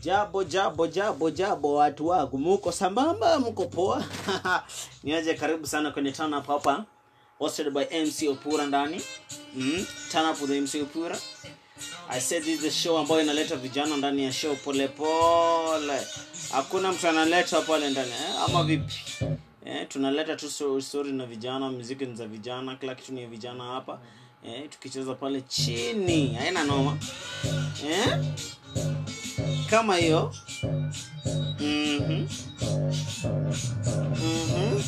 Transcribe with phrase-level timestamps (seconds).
[0.00, 4.04] Jabo jabo jabo jabo, watu wangu, muko sambamba, muko poa?
[5.04, 6.84] Niaje, karibu sana kwenye Turn Up hapa,
[7.38, 9.00] hosted by MC Opura ndani
[9.56, 11.18] mm, Turn Up with MC Opura.
[12.10, 16.00] I said this is the show ambayo inaleta vijana ndani ya show pole pole,
[16.52, 18.94] hakuna mtu analeta pale ndani eh, ama vipi?
[19.66, 23.98] Eh, tunaleta tu story na vijana, muziki ni za vijana, kila kitu ni vijana hapa
[24.46, 26.98] eh, tukicheza pale chini, haina noma
[27.90, 28.18] eh?
[29.70, 30.34] Kama hiyo.
[31.60, 32.26] Mhm.
[34.12, 34.82] Mhm.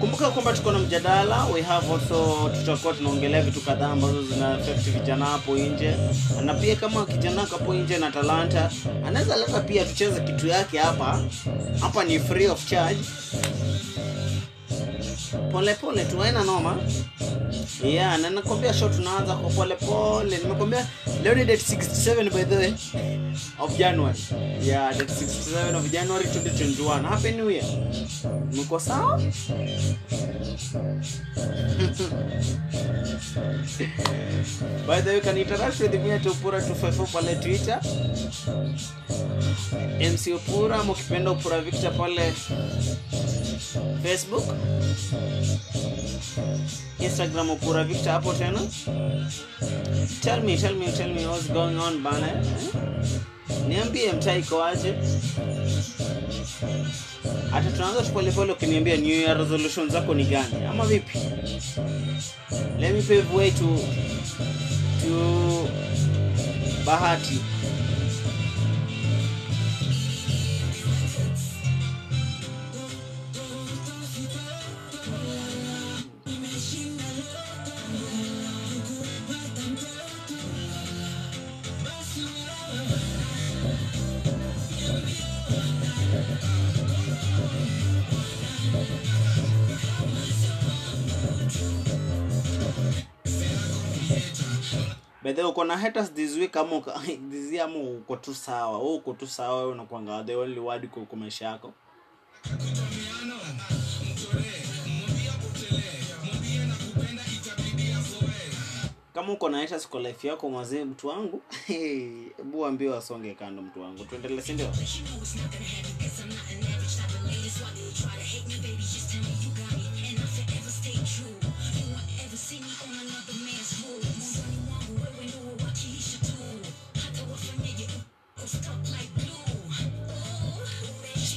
[0.00, 1.44] kumbuka kwamba tuko na mjadala.
[1.44, 5.94] We have also tutakuwa tunaongelea vitu kadhaa ambazo zina affect vijana hapo nje.
[6.44, 8.70] Na pia kama kijana hapo nje na talanta
[9.06, 11.20] anaweza leta pia tucheze kitu yake hapa.
[11.80, 13.00] Hapa ni free of charge.
[15.52, 16.76] Pole pole tu noma.
[17.84, 20.38] Yeah na nakwambia show tunaanza kwa pole pole.
[20.38, 20.86] Nimekwambia
[21.24, 22.74] leo ni date 67 by the way
[23.58, 24.14] of january.
[24.60, 27.64] Yeah date 67 of january 2021 happy new year.
[28.52, 29.20] Mko sawa?
[34.86, 37.80] By the way can interact with me at Opura 254 pale twitter?
[40.00, 42.32] Mc Opura mkipenda Opura victor pale
[44.02, 44.44] facebook?
[47.00, 48.60] Instagram Opura victor hapo tena?
[50.20, 53.33] Tell me tell me tell me what's going on bana eh?
[53.68, 54.94] Niambie mtaa iko aje
[57.50, 60.64] hata tunaanza tupolepole ukiniambia new year resolution zako ni gani?
[60.70, 61.18] Ama vipi?
[62.78, 63.78] Let me pave way to
[65.02, 65.68] to
[66.86, 67.38] bahati
[95.34, 96.80] bedhe uko na haters this week ama
[97.30, 98.78] this year ama uko tu sawa.
[98.78, 101.72] Wewe uko tu sawa wewe unakuanga the only word kwa maisha yako.
[109.14, 111.42] Kama uko na haters kwa life yako mwazee mtu wangu
[112.36, 114.04] hebu ambie wasonge kando mtu wangu.
[114.04, 114.66] Tuendelee si ndio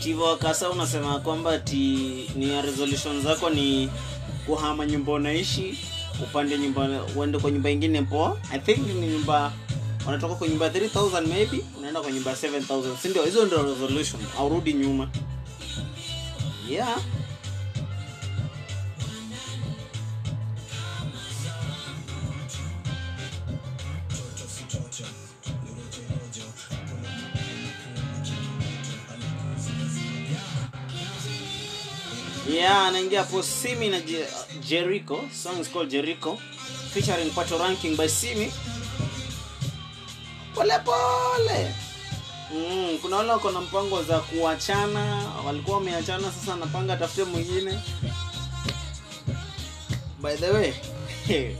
[0.08, 1.76] Steve Wakasa unasema kwamba ti
[2.36, 3.90] ni resolution zako ni
[4.46, 5.78] kuhama nyumba unaishi
[6.24, 8.38] upande nyumba uende kwa nyumba ingine poa.
[8.52, 9.54] I think ni nyumba
[10.08, 13.24] unatoka kwa nyumba 3000 maybe unaenda kwa nyumba 7000 si ndio?
[13.26, 14.22] Hizo ndio resolution.
[14.40, 15.10] Aurudi nyuma.
[16.70, 16.98] Yeah
[32.58, 34.28] yeah anaingia for simi na Je-
[34.70, 35.22] jericho.
[35.44, 36.38] Song is called jericho.
[36.94, 38.52] Featuring pato ranking by simi.
[40.56, 41.74] Pole pole.
[42.54, 45.24] Mm, kuna wale wako na mpango za kuachana.
[45.46, 47.80] Walikuwa wameachana sasa anapanga atafute mwingine.
[50.22, 50.74] By the way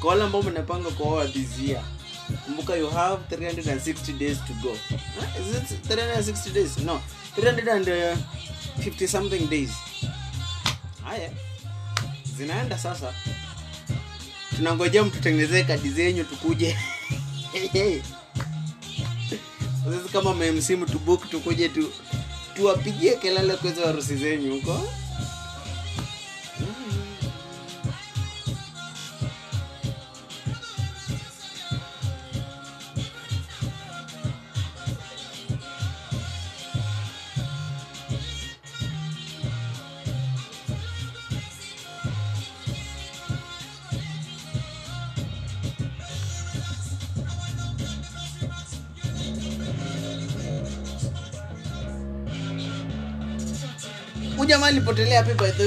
[0.00, 1.24] kwa wale ambao mnapanga kuoa
[1.62, 1.82] year
[2.44, 4.68] kumbuka you have 360 days to go.
[4.88, 4.96] Huh?
[5.40, 6.78] is it 360 days?
[6.78, 7.00] No.
[7.36, 9.70] 350 something days
[11.08, 11.30] haya.
[12.36, 13.14] Zinaenda sasa.
[14.56, 16.78] Tunangojea mtutengenezee kadi zenyu tukuje.
[19.88, 21.92] Sisi kama mmemsimu tubuk tukuje tu
[22.56, 24.88] tuwapigie kelele kweza harusi zenyu huko
[54.38, 55.64] huyu jamaa alipotelea pi by the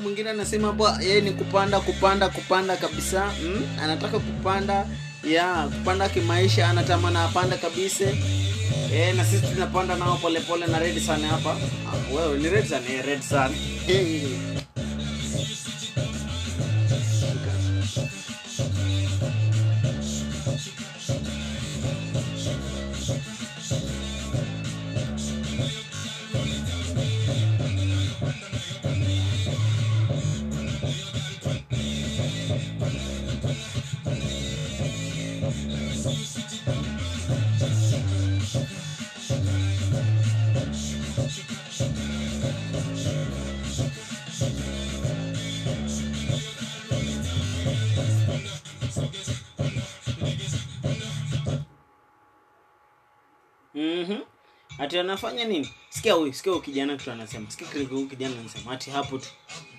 [0.00, 3.32] mwingine anasema bwa yeye ni kupanda kupanda kupanda kabisa.
[3.42, 3.62] Mm?
[3.82, 4.86] anataka kupanda
[5.24, 8.04] ya kupanda kimaisha anatamana apanda kabisa
[8.94, 11.50] e, na sisi tunapanda nao polepole na red sana hapa.
[11.88, 13.54] Ah, wewe ni red sana eh, red sana
[54.92, 55.68] Ati anafanya nini?
[55.90, 57.50] Sikia huyu, sikia huyu kijana tu anasema.
[57.50, 59.26] Sikia kile huyu kijana anasema ati hapo tu.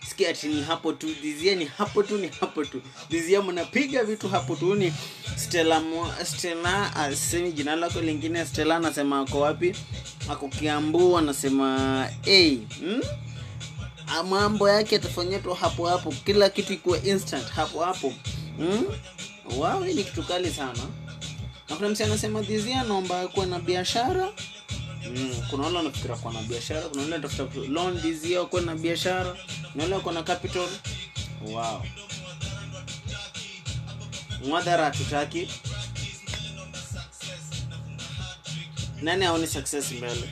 [0.09, 1.07] Sikia ati ni hapo tu.
[1.21, 2.81] Dizia ni hapo tu, ni hapo tu.
[3.09, 4.93] Dizia mnapiga vitu hapo tu ni
[5.35, 9.75] Stella Mo, Stella asemi jina lako lingine Stella anasema ako wapi?
[10.29, 13.01] Ako Kiambu anasema hey, hmm?
[14.07, 18.13] Ah, mambo yake atafanyia tu hapo hapo, kila kitu ikuwe instant hapo hapo.
[18.57, 18.85] Hmm?
[19.87, 20.79] Hii ni kitu kali sana
[21.69, 24.33] na kuna msi anasema dizia naomba kuwa na biashara
[25.09, 29.35] mm, kuna wale wanafikira kuwa na biashara kuna wale wanatafuta loan dhizia kuwa na biashara
[29.71, 30.67] kuna wale wako na capital.
[31.45, 31.83] Wow.
[34.47, 35.47] Mwadhara hatutaki
[39.01, 40.29] nani aone success mbele?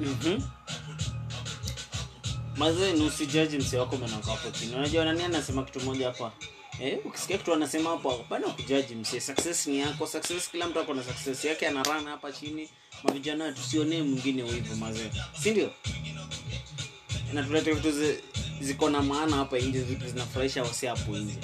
[0.00, 0.63] Mm-hmm
[2.56, 3.98] mazee ni usijaji msi wako
[4.76, 6.32] unajua anasema kitu moja hapa.
[6.80, 10.94] Eh, ukisikia kitu anasema hapo hapana kujaji msi success ni yako success kila mtu ako
[10.94, 12.68] na success yake ana run hapa chini.
[13.02, 15.10] Mavijana tusionee mwingine hivyo mazee
[15.42, 15.70] si ndio?
[17.32, 18.18] Na tulete vitu
[18.60, 21.34] ziko na maana hapa nje vitu zinafurahisha wasi hapo nje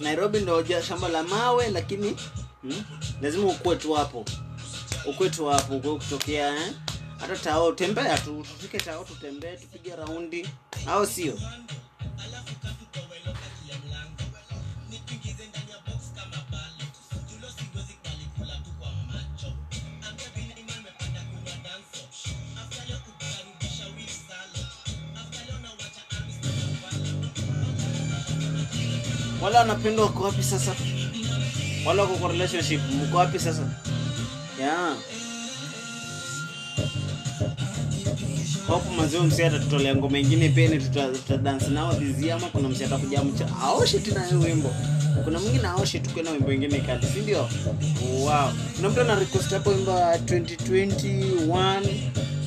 [0.00, 2.16] nairobi ja- shamba la mawe lakini
[2.62, 2.84] hmm?
[3.22, 4.24] lazima ukue tu hapo
[5.06, 6.72] ukue tu hapo ukue kutokea eh?
[7.20, 10.48] hata tao tembea tu tufike tao tutembee tupige raundi
[10.86, 11.38] au sio
[29.46, 30.74] wale wanapendwa wako wapi sasa?
[31.86, 33.62] Wala wako kwa relationship mko wapi sasa?
[34.60, 34.96] Yeah.
[38.68, 42.68] hapo mazio msi atatutolea ngoma ingine pia ni tuta, tuta dance nao dizi ama kuna
[42.68, 44.74] msi atakuja mcha aoshe tena hiyo wimbo.
[45.24, 47.48] Kuna mwingine aoshe tu na wimbo ingine kali si ndio?
[48.20, 48.50] Wow.
[48.76, 51.80] Kuna mtu ana request hapo wimbo 2021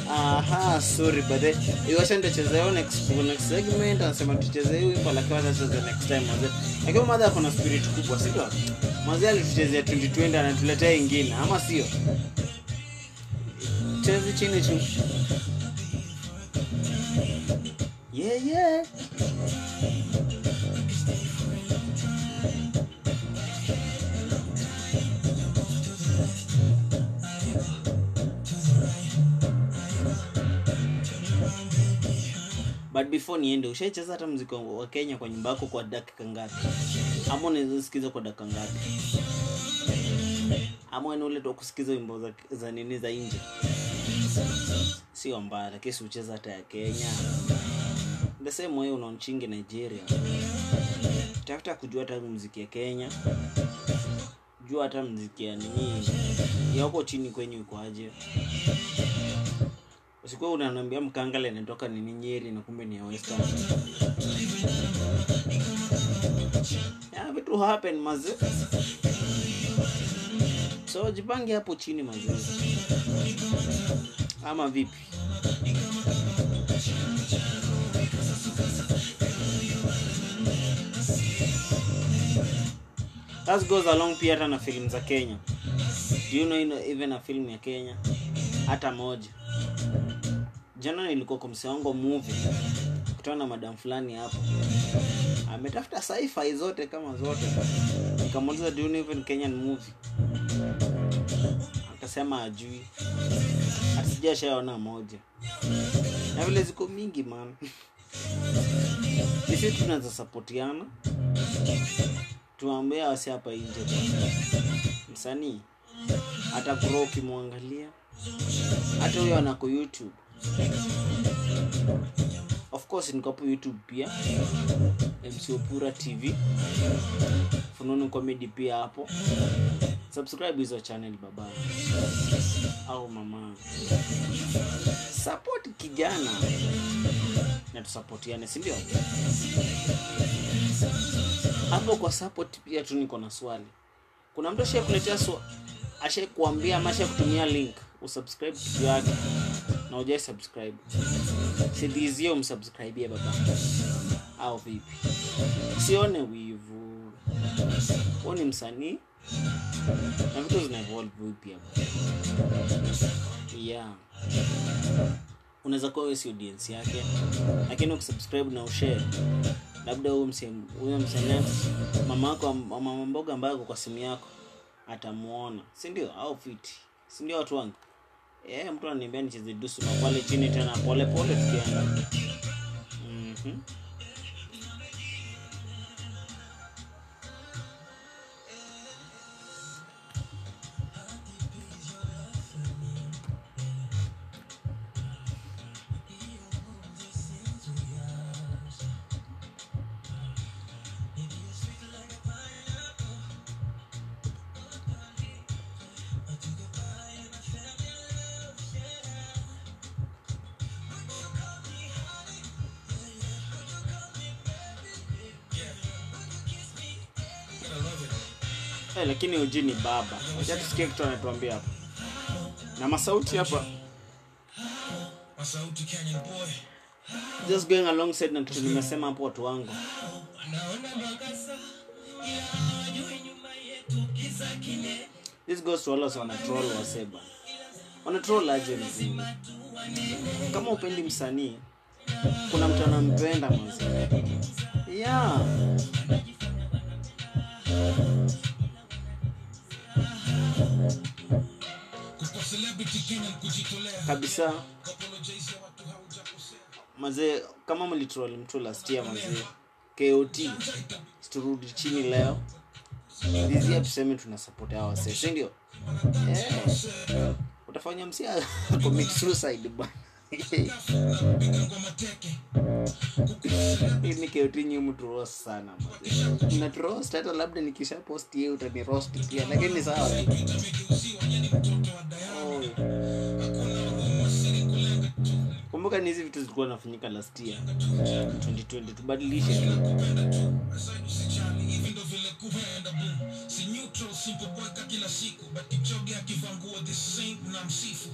[0.09, 1.55] aha sorry but then
[1.89, 6.19] iwasha nitacheza hiyo next next segment anasema tucheze hiyo wimbo lakini wacha tucheze next time
[6.19, 6.49] mazee
[6.85, 8.47] lakini madha ako na spirit kubwa si ndio?
[9.07, 11.85] Mazee alituchezea 2020 anatuletea ingine ama sio?
[14.05, 14.79] Chezi chini tu
[18.13, 18.85] yeah yeah
[32.99, 36.55] but before niende ushaicheza hata mziki wa kenya kwa nyumba yako kwa dakika ngapi?
[37.31, 38.79] Ama unaweza sikiza kwa dakika ngapi?
[40.91, 43.41] Ama ni ule tu wa kusikiza wimbo za, za nini za nje?
[45.13, 47.09] Sio mbaya lakini siucheza hata ya kenya.
[48.43, 50.03] The same way unaonchingi nigeria.
[51.45, 53.09] Tafuta kujua hata mziki ya kenya.
[54.69, 56.07] Jua hata mziki ya nini.
[56.75, 58.11] Yako chini kwenye ukoaje
[60.23, 63.03] usikuwa unaniambia mkangale anatoka nini nyeri na kumbe ni ya
[67.35, 68.35] vitu happen maze.
[70.85, 72.31] So jipange hapo chini maze.
[74.45, 74.97] Ama vipi?
[83.45, 85.37] That goes along pia hata na filamu za kenya.
[86.31, 87.95] Do you know even a film ya kenya?
[88.67, 89.29] Hata moja
[90.79, 92.35] jana nilikuwa kwa msewango movie.
[93.17, 94.37] Kutana na madam fulani hapo.
[95.53, 97.41] Ametafuta sci-fi zote kama zote.
[98.23, 99.93] Nikamuuliza do you know even kenyan movie?
[101.97, 102.81] Akasema ajui
[103.99, 105.17] asijashaona moja.
[106.35, 107.55] Na vile ziko mingi man.
[109.47, 110.85] Sisi tunaweza sapotiana
[112.57, 113.79] tuambia wasi hapa nje.
[115.13, 115.59] Msanii
[116.53, 117.87] hata kuroa ukimwangalia
[118.99, 120.11] hata huyo anako youtube
[122.71, 124.09] of course nikopo youtube pia.
[125.23, 126.35] Mc opura tv
[127.77, 129.09] fununu comedy pia hapo.
[130.15, 131.49] Subscribe hizo channel baba.
[132.87, 133.55] Au mama.
[135.23, 136.31] Support kijana.
[137.73, 138.59] Na tusapotiane si
[141.69, 143.65] hapo kwa support pia tu niko na swali.
[144.35, 145.41] Kuna mtu ashai kuletea swa
[146.35, 147.75] kuambia ama ashai kutumia link?
[148.01, 149.11] Usubscribe yake
[149.91, 150.77] na ujai subscribe?
[151.73, 153.33] Sidhizio msubscribie baba.
[154.39, 154.95] Au vipi?
[155.85, 157.11] Sione wivu.
[158.23, 158.99] Huo ni msanii.
[160.35, 161.81] Na vitu zina evolve vipi hapo
[163.57, 163.91] yeah.
[165.65, 167.03] Unaweza kuwa si audience yake.
[167.69, 169.01] Lakini ukisubscribe na ushare
[169.85, 171.41] labda huyo msanii
[172.07, 174.27] mama yako mama mboga ambaye ako kwa simu yako
[174.87, 175.61] atamuona.
[175.73, 176.13] Si ndio?
[176.13, 176.73] Au fiti?
[177.07, 177.73] Si ndio watu wangu
[178.51, 180.71] eh mtu ananiambia nicheze dusu na pale chini tena
[181.05, 181.81] pole tukienda.
[183.09, 183.57] Mhm
[219.01, 220.17] Eh, lakini uji ni baba.
[220.41, 221.67] Acha tusikie kitu anatuambia hapa
[222.79, 223.65] na masauti hapa.
[227.49, 229.67] Just going alongside na kitu nimesema hapo watu wangu.
[235.47, 237.19] This goes to wale wana troll waseba
[238.05, 239.27] wana troll aje mzima
[240.53, 241.55] kama upendi msanii
[242.51, 243.85] kuna mtu anampenda mwanzo.
[244.93, 245.41] Yeah
[254.07, 254.53] kabisa.
[256.97, 259.43] Mazee kama mlitroll mtu last year mazee
[259.97, 260.39] kot
[261.19, 262.37] siturudi chini leo.
[263.47, 265.51] Dizia tuseme tuna support hawa wase sindio
[266.27, 267.35] yeah.
[267.67, 268.35] utafanya msia
[269.19, 269.91] suicide bwana.
[274.01, 274.13] Ni
[275.01, 275.71] roast sana
[276.59, 278.85] naturoast hata labda nikisha post yeye utani
[279.29, 280.09] pia lakini sawa.
[282.45, 282.98] Oh.
[285.71, 287.59] Kumbuka ni hizi vitu zilikuwa nafanyika last year.
[287.63, 289.71] 2020 tubadilishe tu.
[290.75, 293.49] Aside usijali hivi ndo vile kuenda boom.
[293.49, 296.49] Si neutral simple boy ka kila siku but kichoge akivaa
[296.85, 298.09] the same na msifu.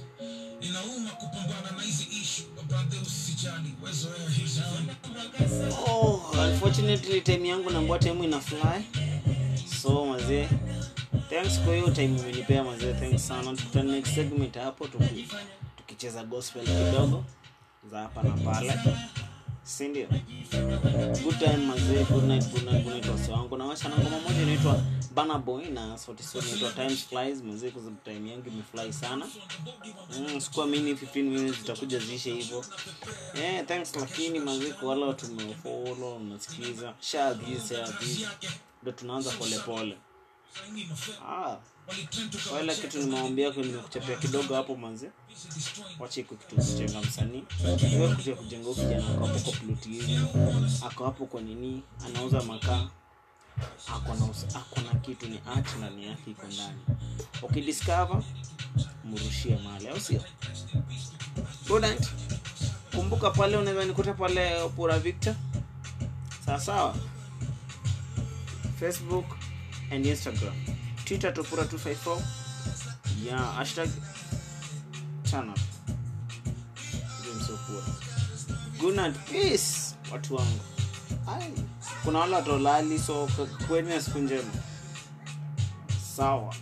[0.60, 2.46] Inauma kupambana na hizi issue.
[2.68, 4.16] Brother usijali wezoea
[5.88, 8.84] oh, unfortunately time yangu nambua time ina fly.
[9.82, 10.48] So mazee
[11.30, 13.56] thanks kwa hiyo time umenipea mazee thanks sana.
[13.56, 14.88] Tukutane next segment hapo
[15.76, 17.24] tukicheza gospel kidogo
[17.90, 18.74] za hapa na pale.
[19.62, 20.06] Sindio
[21.22, 22.24] good time mazee good
[23.32, 23.56] wangu.
[23.56, 24.80] Nawasha na ngoma moja inaitwa
[25.38, 27.42] Boy na sauti sio inaitwa Times Flies.
[27.42, 29.26] Mazee kwa time yangu imefly sana.
[30.18, 32.64] Mm, sikuwa mini 15 minutes zitakuja ziishe hivyo.
[33.34, 38.26] Eh thanks lakini mazee kwa wale watu mmefollow mnasikiza share this share this.
[38.82, 39.96] Ndio tunaanza pole
[41.28, 41.56] ah.
[42.50, 45.10] Kwa ile kitu nimeambia kwa nimekuchapia kidogo hapo manze.
[45.98, 47.44] Wache iko kitu kujenga msanii.
[47.94, 50.20] Wewe kuja kujenga kijana ako hapo kwa ploti hivi
[50.86, 51.82] ako hapo kwa nini?
[52.06, 52.88] Anauza makaa.
[53.94, 54.24] Ako na
[54.60, 56.78] ako na kitu ni art ndani yake iko ndani.
[57.42, 58.22] Ukidiscover
[59.04, 60.22] mrushie mali au sio?
[61.68, 61.84] Good
[62.94, 65.34] kumbuka pale unaweza nikuta pale pura victor.
[66.46, 66.94] Sawa sawa.
[68.80, 69.24] Facebook
[69.90, 70.52] and instagram.
[71.04, 72.20] Twitter Topura254.
[73.24, 73.88] yeah hashtag
[75.30, 75.58] turn up
[78.94, 80.60] night peace watu wangu.
[81.28, 81.52] Ai,
[82.04, 83.28] kuna wale watolali so
[83.68, 84.50] kweni siku njema.
[86.16, 86.54] Sawa